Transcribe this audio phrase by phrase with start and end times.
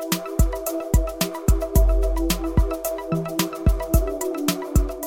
[0.00, 0.37] you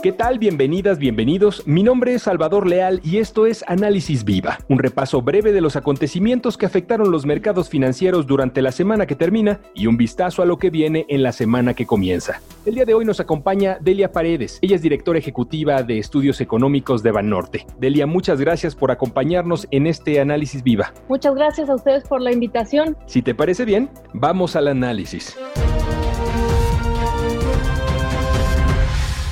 [0.01, 0.39] ¿Qué tal?
[0.39, 1.61] Bienvenidas, bienvenidos.
[1.67, 5.75] Mi nombre es Salvador Leal y esto es Análisis Viva, un repaso breve de los
[5.75, 10.47] acontecimientos que afectaron los mercados financieros durante la semana que termina y un vistazo a
[10.47, 12.41] lo que viene en la semana que comienza.
[12.65, 14.57] El día de hoy nos acompaña Delia Paredes.
[14.63, 17.67] Ella es directora ejecutiva de Estudios Económicos de Banorte.
[17.77, 20.95] Delia, muchas gracias por acompañarnos en este Análisis Viva.
[21.09, 22.97] Muchas gracias a ustedes por la invitación.
[23.05, 25.37] Si te parece bien, vamos al análisis.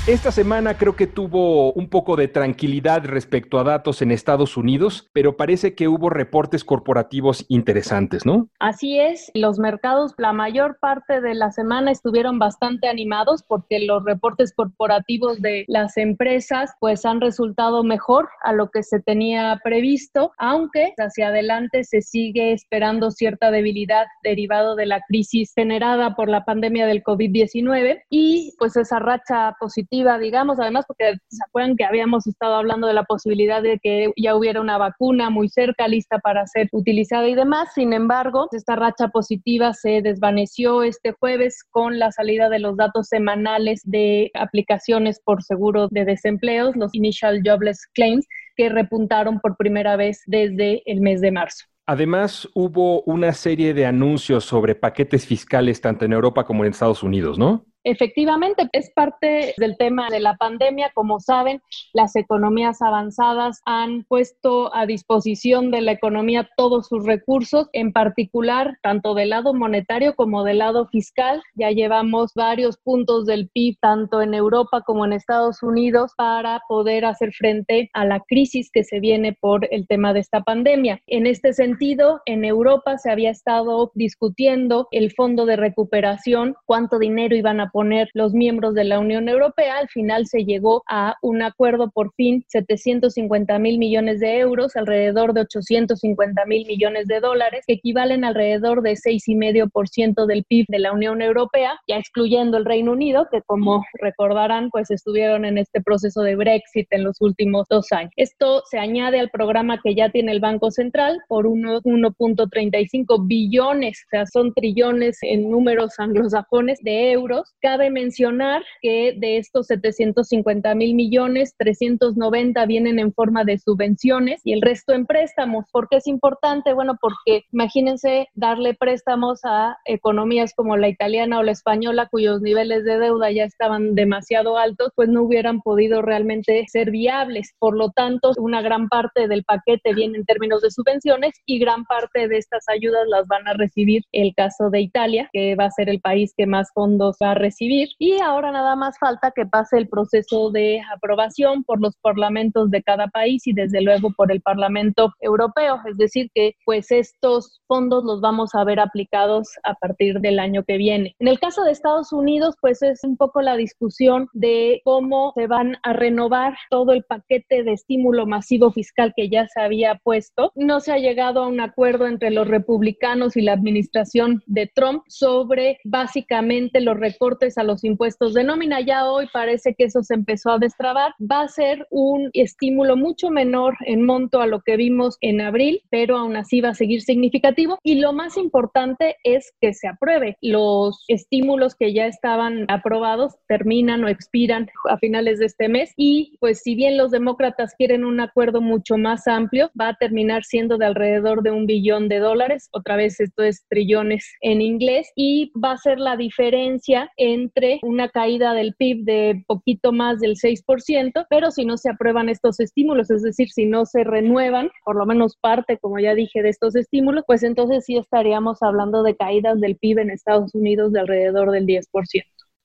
[0.08, 5.08] Esta semana creo que tuvo un poco de tranquilidad respecto a datos en Estados Unidos,
[5.14, 8.50] pero parece que hubo reportes corporativos interesantes, ¿no?
[8.60, 14.04] Así es, los mercados la mayor parte de la semana estuvieron bastante animados porque los
[14.04, 20.32] reportes corporativos de las empresas pues han resultado mejor a lo que se tenía previsto,
[20.38, 26.46] aunque hacia adelante se sigue esperando cierta debilidad derivado de la crisis generada por la
[26.46, 32.28] pandemia del COVID-19 y pues esa racha positiva digamos, además porque se acuerdan que habíamos
[32.28, 36.46] estado hablando de la posibilidad de que ya hubiera una vacuna muy cerca, lista para
[36.48, 37.70] ser utilizada y demás.
[37.74, 43.08] Sin embargo, esta racha positiva se desvaneció este jueves con la salida de los datos
[43.08, 49.96] semanales de aplicaciones por seguro de desempleos, los Initial Jobless Claims, que repuntaron por primera
[49.96, 51.66] vez desde el mes de marzo.
[51.88, 57.02] Además, hubo una serie de anuncios sobre paquetes fiscales tanto en Europa como en Estados
[57.02, 57.66] Unidos, ¿no?
[57.86, 60.92] Efectivamente, es parte del tema de la pandemia.
[60.94, 61.62] Como saben,
[61.94, 68.78] las economías avanzadas han puesto a disposición de la economía todos sus recursos, en particular
[68.84, 71.42] tanto del lado monetario como del lado fiscal.
[71.56, 77.06] Ya llevamos varios puntos del PIB, tanto en Europa como en Estados Unidos, para poder
[77.06, 81.02] hacer frente a la crisis que se viene por el tema de esta pandemia.
[81.08, 87.36] En este sentido, en Europa se había estado discutiendo el fondo de recuperación, cuánto dinero
[87.36, 89.78] iban a poner los miembros de la Unión Europea.
[89.78, 95.34] Al final se llegó a un acuerdo por fin, 750 mil millones de euros, alrededor
[95.34, 100.92] de 850 mil millones de dólares, que equivalen alrededor de 6,5% del PIB de la
[100.92, 106.22] Unión Europea, ya excluyendo el Reino Unido, que como recordarán, pues estuvieron en este proceso
[106.22, 108.12] de Brexit en los últimos dos años.
[108.16, 114.10] Esto se añade al programa que ya tiene el Banco Central por 1.35 billones, o
[114.10, 120.96] sea, son trillones en números anglosajones de euros Cabe mencionar que de estos 750 mil
[120.96, 125.66] millones, 390 vienen en forma de subvenciones y el resto en préstamos.
[125.72, 126.74] ¿Por qué es importante?
[126.74, 132.86] Bueno, porque imagínense darle préstamos a economías como la italiana o la española, cuyos niveles
[132.86, 137.54] de deuda ya estaban demasiado altos, pues no hubieran podido realmente ser viables.
[137.60, 141.84] Por lo tanto, una gran parte del paquete viene en términos de subvenciones y gran
[141.86, 145.72] parte de estas ayudas las van a recibir el caso de Italia, que va a
[145.72, 149.46] ser el país que más fondos va a recibir y ahora nada más falta que
[149.46, 154.32] pase el proceso de aprobación por los parlamentos de cada país y desde luego por
[154.32, 159.74] el Parlamento Europeo, es decir que pues estos fondos los vamos a ver aplicados a
[159.74, 161.16] partir del año que viene.
[161.20, 165.48] En el caso de Estados Unidos pues es un poco la discusión de cómo se
[165.48, 170.52] van a renovar todo el paquete de estímulo masivo fiscal que ya se había puesto.
[170.56, 175.04] No se ha llegado a un acuerdo entre los republicanos y la administración de Trump
[175.08, 178.82] sobre básicamente los recortes a los impuestos de nómina.
[178.82, 181.14] Ya hoy parece que eso se empezó a destrabar.
[181.20, 185.82] Va a ser un estímulo mucho menor en monto a lo que vimos en abril,
[185.90, 187.80] pero aún así va a seguir significativo.
[187.82, 190.38] Y lo más importante es que se apruebe.
[190.42, 195.94] Los estímulos que ya estaban aprobados terminan o expiran a finales de este mes.
[195.96, 200.44] Y pues si bien los demócratas quieren un acuerdo mucho más amplio, va a terminar
[200.44, 202.68] siendo de alrededor de un billón de dólares.
[202.74, 205.10] Otra vez esto es trillones en inglés.
[205.16, 210.36] Y va a ser la diferencia entre una caída del PIB de poquito más del
[210.36, 214.96] 6%, pero si no se aprueban estos estímulos, es decir, si no se renuevan, por
[214.96, 219.16] lo menos parte, como ya dije, de estos estímulos, pues entonces sí estaríamos hablando de
[219.16, 221.86] caídas del PIB en Estados Unidos de alrededor del 10%.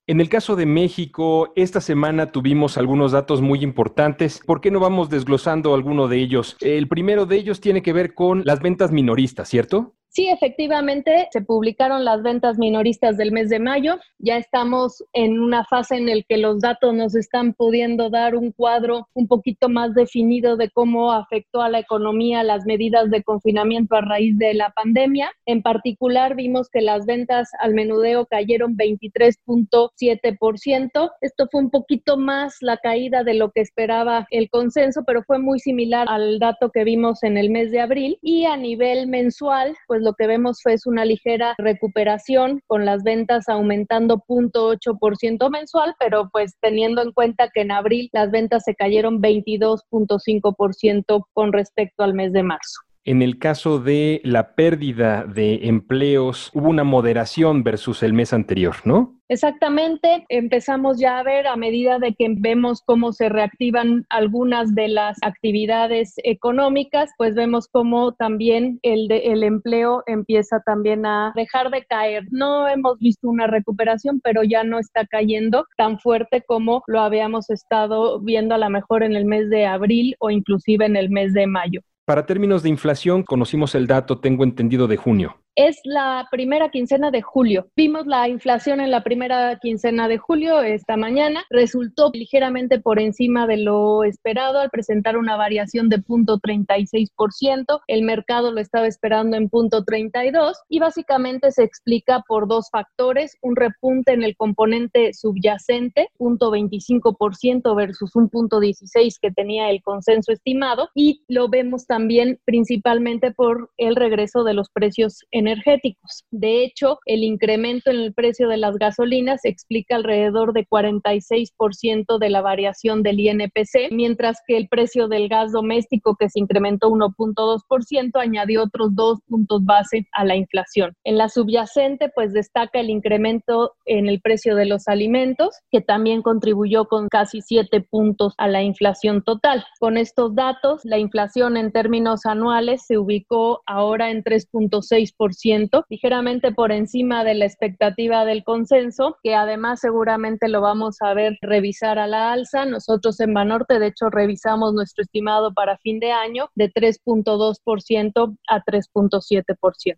[0.07, 4.43] En el caso de México, esta semana tuvimos algunos datos muy importantes.
[4.45, 6.59] ¿Por qué no vamos desglosando alguno de ellos?
[6.61, 9.95] El primero de ellos tiene que ver con las ventas minoristas, ¿cierto?
[10.15, 13.99] Sí, efectivamente, se publicaron las ventas minoristas del mes de mayo.
[14.21, 18.53] Ya estamos en una fase en la que los datos nos están pudiendo dar un
[18.53, 23.97] cuadro un poquito más definido de cómo afectó a la economía las medidas de confinamiento
[23.97, 25.33] a raíz de la pandemia.
[25.47, 31.11] En particular, vimos que las ventas al menudeo cayeron 23.7%.
[31.23, 35.41] Esto fue un poquito más la caída de lo que esperaba el consenso, pero fue
[35.41, 38.17] muy similar al dato que vimos en el mes de abril.
[38.23, 43.49] Y a nivel mensual, pues lo que vemos fue una ligera recuperación con las ventas
[43.49, 49.23] aumentando 0.8% mensual, pero pues teniendo en cuenta que en abril las ventas se cayeron
[49.23, 52.81] 22.5% con respecto al mes de marzo.
[53.07, 58.77] En el caso de la pérdida de empleos, hubo una moderación versus el mes anterior,
[58.85, 59.21] ¿no?
[59.29, 64.89] Exactamente, empezamos ya a ver a medida de que vemos cómo se reactivan algunas de
[64.89, 71.85] las actividades económicas, pues vemos cómo también el, el empleo empieza también a dejar de
[71.85, 72.25] caer.
[72.31, 77.51] No hemos visto una recuperación, pero ya no está cayendo tan fuerte como lo habíamos
[77.51, 81.35] estado viendo a lo mejor en el mes de abril o inclusive en el mes
[81.35, 81.81] de mayo.
[82.07, 87.11] Para términos de inflación, conocimos el dato, tengo entendido, de junio es la primera quincena
[87.11, 87.69] de julio.
[87.77, 91.45] Vimos la inflación en la primera quincena de julio esta mañana.
[91.51, 97.81] Resultó ligeramente por encima de lo esperado al presentar una variación de 0.36%.
[97.87, 103.37] El mercado lo estaba esperando en 0.32 y básicamente se explica por dos factores.
[103.41, 110.89] Un repunte en el componente subyacente, 0.25% versus un 0.16 que tenía el consenso estimado.
[110.95, 116.25] Y lo vemos también principalmente por el regreso de los precios en energéticos.
[116.31, 122.31] De hecho, el incremento en el precio de las gasolinas explica alrededor de 46% de
[122.31, 128.11] la variación del INPC, mientras que el precio del gas doméstico, que se incrementó 1.2%,
[128.15, 130.95] añadió otros dos puntos base a la inflación.
[131.05, 136.23] En la subyacente, pues destaca el incremento en el precio de los alimentos, que también
[136.23, 139.65] contribuyó con casi 7 puntos a la inflación total.
[139.79, 145.34] Con estos datos, la inflación en términos anuales se ubicó ahora en 3.6%
[145.89, 151.37] ligeramente por encima de la expectativa del consenso, que además seguramente lo vamos a ver
[151.41, 152.65] revisar a la alza.
[152.65, 158.63] Nosotros en Banorte, de hecho, revisamos nuestro estimado para fin de año de 3.2% a
[158.63, 159.97] 3.7%.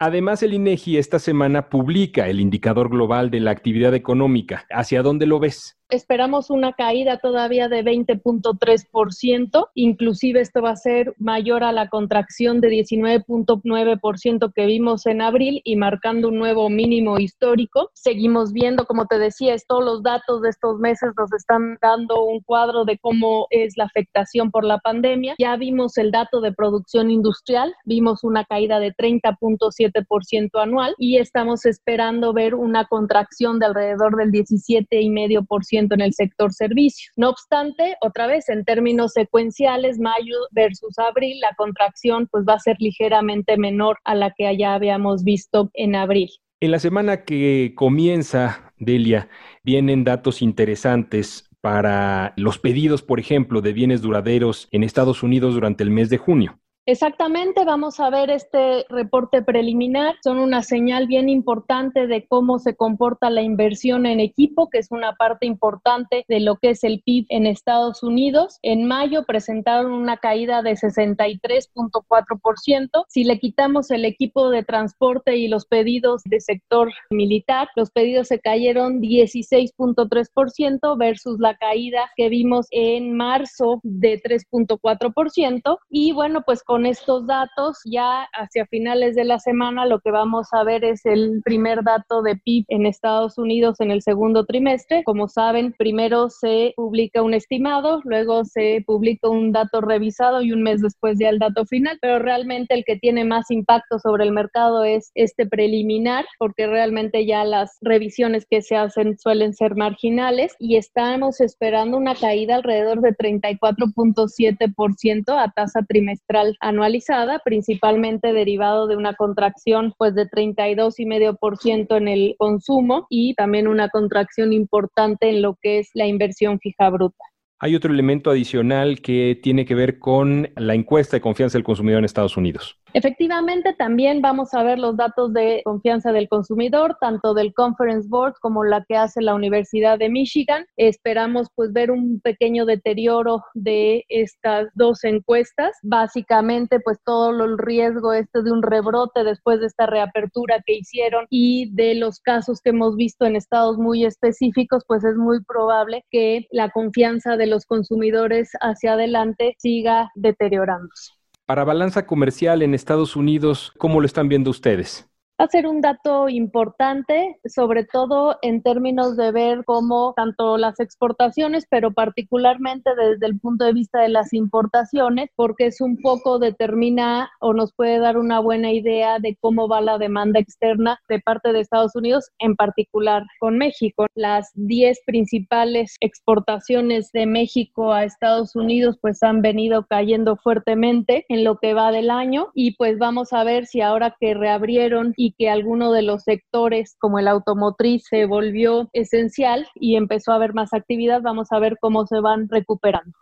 [0.00, 4.66] Además, el INEGI esta semana publica el indicador global de la actividad económica.
[4.70, 5.78] ¿Hacia dónde lo ves?
[5.90, 12.60] Esperamos una caída todavía de 20.3%, inclusive esto va a ser mayor a la contracción
[12.60, 17.90] de 19.9% que vimos en abril y marcando un nuevo mínimo histórico.
[17.92, 22.40] Seguimos viendo, como te decía, todos los datos de estos meses nos están dando un
[22.40, 25.34] cuadro de cómo es la afectación por la pandemia.
[25.38, 31.66] Ya vimos el dato de producción industrial, vimos una caída de 30.7% anual y estamos
[31.66, 37.12] esperando ver una contracción de alrededor del 17,5% en el sector servicios.
[37.16, 42.60] No obstante, otra vez en términos secuenciales, mayo versus abril, la contracción pues va a
[42.60, 46.30] ser ligeramente menor a la que ya habíamos visto en abril.
[46.60, 49.28] En la semana que comienza, Delia,
[49.64, 55.82] vienen datos interesantes para los pedidos, por ejemplo, de bienes duraderos en Estados Unidos durante
[55.82, 56.58] el mes de junio.
[56.86, 60.16] Exactamente, vamos a ver este reporte preliminar.
[60.22, 64.90] Son una señal bien importante de cómo se comporta la inversión en equipo, que es
[64.90, 68.58] una parte importante de lo que es el PIB en Estados Unidos.
[68.60, 73.04] En mayo presentaron una caída de 63.4%.
[73.08, 78.28] Si le quitamos el equipo de transporte y los pedidos de sector militar, los pedidos
[78.28, 85.78] se cayeron 16.3% versus la caída que vimos en marzo de 3.4%.
[85.88, 90.10] Y bueno, pues con con estos datos, ya hacia finales de la semana lo que
[90.10, 94.44] vamos a ver es el primer dato de PIB en Estados Unidos en el segundo
[94.44, 95.04] trimestre.
[95.04, 100.64] Como saben, primero se publica un estimado, luego se publica un dato revisado y un
[100.64, 104.32] mes después ya el dato final, pero realmente el que tiene más impacto sobre el
[104.32, 110.56] mercado es este preliminar, porque realmente ya las revisiones que se hacen suelen ser marginales
[110.58, 118.96] y estamos esperando una caída alrededor de 34.7% a tasa trimestral anualizada, principalmente derivado de
[118.96, 125.56] una contracción pues de 32,5% en el consumo y también una contracción importante en lo
[125.60, 127.24] que es la inversión fija bruta.
[127.60, 132.00] Hay otro elemento adicional que tiene que ver con la encuesta de confianza del consumidor
[132.00, 132.78] en Estados Unidos.
[132.96, 138.34] Efectivamente, también vamos a ver los datos de confianza del consumidor, tanto del Conference Board
[138.40, 140.64] como la que hace la Universidad de Michigan.
[140.76, 145.76] Esperamos pues ver un pequeño deterioro de estas dos encuestas.
[145.82, 151.26] Básicamente, pues todo el riesgo este de un rebrote después de esta reapertura que hicieron
[151.30, 156.04] y de los casos que hemos visto en estados muy específicos, pues es muy probable
[156.12, 161.23] que la confianza de los consumidores hacia adelante siga deteriorándose.
[161.46, 165.10] Para balanza comercial en Estados Unidos, ¿cómo lo están viendo ustedes?
[165.40, 170.78] Va a ser un dato importante, sobre todo en términos de ver cómo tanto las
[170.78, 176.38] exportaciones, pero particularmente desde el punto de vista de las importaciones, porque es un poco
[176.38, 181.18] determina o nos puede dar una buena idea de cómo va la demanda externa de
[181.18, 184.06] parte de Estados Unidos, en particular con México.
[184.14, 191.42] Las 10 principales exportaciones de México a Estados Unidos pues han venido cayendo fuertemente en
[191.42, 195.23] lo que va del año y pues vamos a ver si ahora que reabrieron y
[195.32, 200.54] que alguno de los sectores como el automotriz se volvió esencial y empezó a haber
[200.54, 203.12] más actividad, vamos a ver cómo se van recuperando.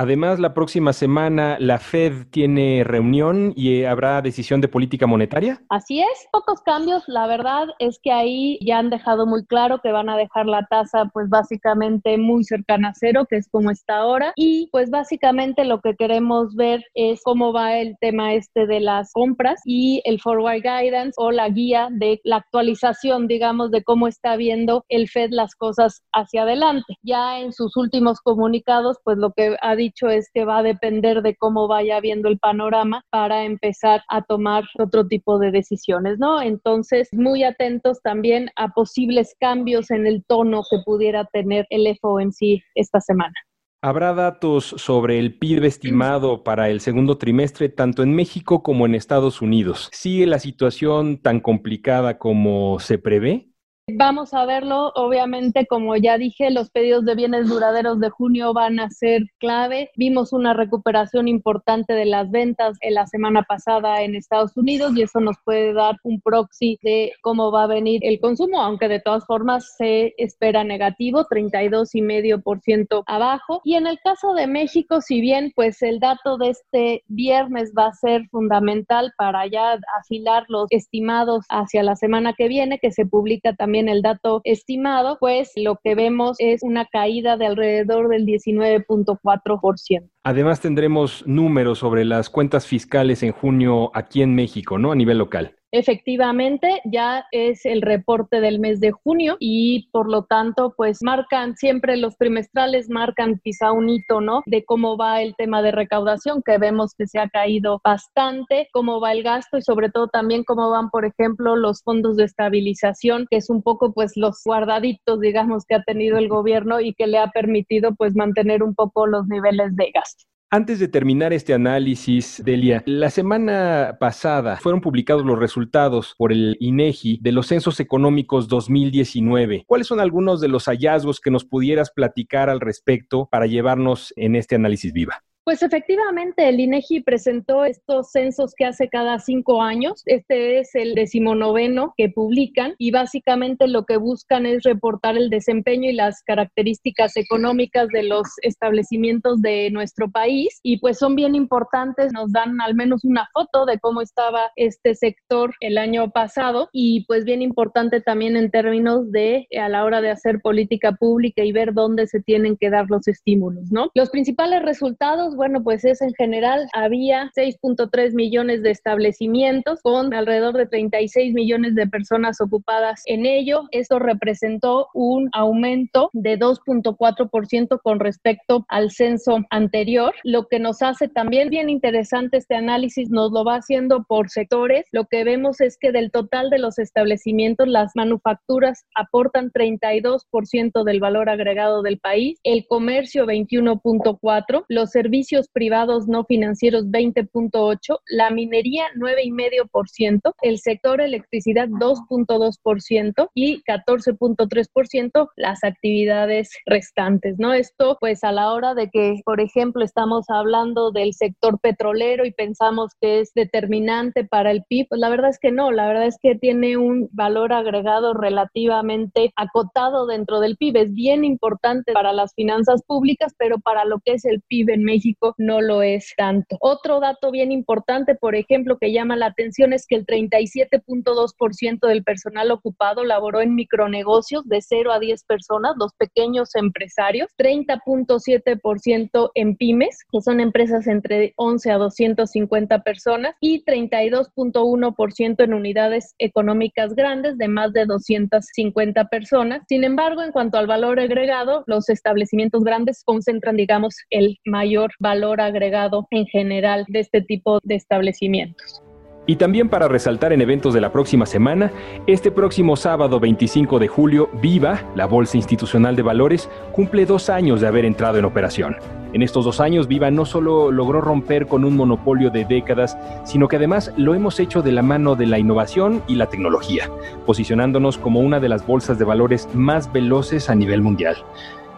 [0.00, 5.60] Además, la próxima semana la Fed tiene reunión y habrá decisión de política monetaria.
[5.68, 7.04] Así es, pocos cambios.
[7.06, 10.64] La verdad es que ahí ya han dejado muy claro que van a dejar la
[10.70, 14.32] tasa pues básicamente muy cercana a cero, que es como está ahora.
[14.36, 19.12] Y pues básicamente lo que queremos ver es cómo va el tema este de las
[19.12, 24.36] compras y el forward guidance o la guía de la actualización, digamos, de cómo está
[24.36, 26.96] viendo el Fed las cosas hacia adelante.
[27.02, 31.22] Ya en sus últimos comunicados, pues lo que ha dicho es que va a depender
[31.22, 36.40] de cómo vaya viendo el panorama para empezar a tomar otro tipo de decisiones, ¿no?
[36.40, 42.62] Entonces, muy atentos también a posibles cambios en el tono que pudiera tener el FOMC
[42.74, 43.34] esta semana.
[43.82, 48.94] ¿Habrá datos sobre el PIB estimado para el segundo trimestre tanto en México como en
[48.94, 49.88] Estados Unidos?
[49.90, 53.49] ¿Sigue la situación tan complicada como se prevé?
[53.96, 58.80] Vamos a verlo, obviamente, como ya dije, los pedidos de bienes duraderos de junio van
[58.80, 59.90] a ser clave.
[59.96, 65.02] Vimos una recuperación importante de las ventas en la semana pasada en Estados Unidos y
[65.02, 69.00] eso nos puede dar un proxy de cómo va a venir el consumo, aunque de
[69.00, 73.60] todas formas se espera negativo, 32,5% abajo.
[73.64, 77.86] Y en el caso de México, si bien pues el dato de este viernes va
[77.86, 83.06] a ser fundamental para ya afilar los estimados hacia la semana que viene, que se
[83.06, 88.08] publica también en el dato estimado, pues lo que vemos es una caída de alrededor
[88.08, 90.08] del 19.4%.
[90.22, 94.92] Además tendremos números sobre las cuentas fiscales en junio aquí en México, ¿no?
[94.92, 95.56] A nivel local.
[95.72, 101.56] Efectivamente, ya es el reporte del mes de junio y por lo tanto, pues marcan
[101.56, 104.42] siempre los trimestrales, marcan quizá un hito, ¿no?
[104.46, 109.00] De cómo va el tema de recaudación, que vemos que se ha caído bastante, cómo
[109.00, 113.28] va el gasto y sobre todo también cómo van, por ejemplo, los fondos de estabilización,
[113.30, 117.06] que es un poco pues los guardaditos, digamos, que ha tenido el gobierno y que
[117.06, 120.29] le ha permitido pues mantener un poco los niveles de gasto.
[120.52, 126.56] Antes de terminar este análisis, Delia, la semana pasada fueron publicados los resultados por el
[126.58, 129.62] INEGI de los censos económicos 2019.
[129.68, 134.34] ¿Cuáles son algunos de los hallazgos que nos pudieras platicar al respecto para llevarnos en
[134.34, 135.22] este análisis viva?
[135.50, 140.00] Pues efectivamente, el INEGI presentó estos censos que hace cada cinco años.
[140.06, 145.90] Este es el decimonoveno que publican y básicamente lo que buscan es reportar el desempeño
[145.90, 150.60] y las características económicas de los establecimientos de nuestro país.
[150.62, 154.94] Y pues son bien importantes, nos dan al menos una foto de cómo estaba este
[154.94, 160.00] sector el año pasado y pues bien importante también en términos de a la hora
[160.00, 163.90] de hacer política pública y ver dónde se tienen que dar los estímulos, ¿no?
[163.96, 170.54] Los principales resultados bueno, pues es en general, había 6.3 millones de establecimientos con alrededor
[170.54, 173.62] de 36 millones de personas ocupadas en ello.
[173.70, 181.08] Esto representó un aumento de 2.4% con respecto al censo anterior, lo que nos hace
[181.08, 184.84] también bien interesante este análisis, nos lo va haciendo por sectores.
[184.92, 191.00] Lo que vemos es que del total de los establecimientos, las manufacturas aportan 32% del
[191.00, 198.30] valor agregado del país, el comercio 21.4%, los servicios servicios privados no financieros 20.8%, la
[198.30, 207.52] minería 9,5%, el sector electricidad 2.2% y 14.3% las actividades restantes, ¿no?
[207.52, 212.32] Esto pues a la hora de que, por ejemplo, estamos hablando del sector petrolero y
[212.32, 216.06] pensamos que es determinante para el PIB, pues la verdad es que no, la verdad
[216.06, 222.14] es que tiene un valor agregado relativamente acotado dentro del PIB, es bien importante para
[222.14, 226.12] las finanzas públicas, pero para lo que es el PIB en México no lo es
[226.16, 226.56] tanto.
[226.60, 232.04] Otro dato bien importante, por ejemplo, que llama la atención es que el 37.2% del
[232.04, 239.56] personal ocupado laboró en micronegocios de 0 a 10 personas, los pequeños empresarios, 30.7% en
[239.56, 247.38] pymes, que son empresas entre 11 a 250 personas, y 32.1% en unidades económicas grandes
[247.38, 249.62] de más de 250 personas.
[249.68, 255.40] Sin embargo, en cuanto al valor agregado, los establecimientos grandes concentran, digamos, el mayor valor
[255.40, 258.82] agregado en general de este tipo de establecimientos.
[259.26, 261.70] Y también para resaltar en eventos de la próxima semana,
[262.06, 267.60] este próximo sábado 25 de julio, Viva, la Bolsa Institucional de Valores, cumple dos años
[267.60, 268.76] de haber entrado en operación.
[269.12, 273.46] En estos dos años, Viva no solo logró romper con un monopolio de décadas, sino
[273.46, 276.90] que además lo hemos hecho de la mano de la innovación y la tecnología,
[277.26, 281.16] posicionándonos como una de las bolsas de valores más veloces a nivel mundial.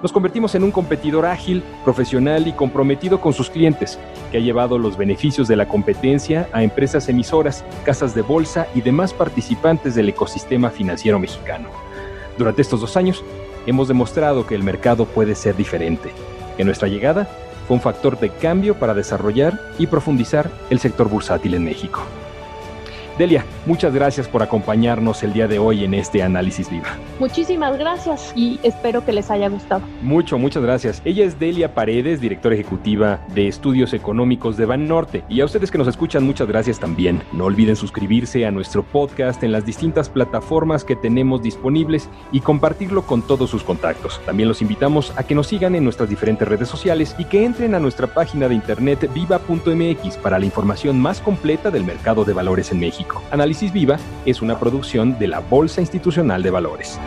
[0.03, 4.01] Nos convertimos en un competidor ágil, profesional y comprometido con sus clientes,
[4.33, 8.81] que ha llevado los beneficios de la competencia a empresas emisoras, casas de bolsa y
[8.81, 11.69] demás participantes del ecosistema financiero mexicano.
[12.37, 13.23] Durante estos dos años,
[13.65, 16.11] hemos demostrado que el mercado puede ser diferente,
[16.57, 17.29] que nuestra llegada
[17.69, 22.03] fue un factor de cambio para desarrollar y profundizar el sector bursátil en México.
[23.19, 26.97] Delia, muchas gracias por acompañarnos el día de hoy en este análisis viva.
[27.21, 29.83] Muchísimas gracias y espero que les haya gustado.
[30.01, 31.03] Mucho, muchas gracias.
[31.05, 35.25] Ella es Delia Paredes, directora ejecutiva de Estudios Económicos de Banorte.
[35.29, 37.23] Y a ustedes que nos escuchan, muchas gracias también.
[37.33, 43.03] No olviden suscribirse a nuestro podcast en las distintas plataformas que tenemos disponibles y compartirlo
[43.03, 44.21] con todos sus contactos.
[44.25, 47.75] También los invitamos a que nos sigan en nuestras diferentes redes sociales y que entren
[47.75, 52.73] a nuestra página de internet viva.mx para la información más completa del mercado de valores
[52.73, 52.81] en
[53.31, 56.99] Análisis Viva es una producción de la Bolsa Institucional de Valores.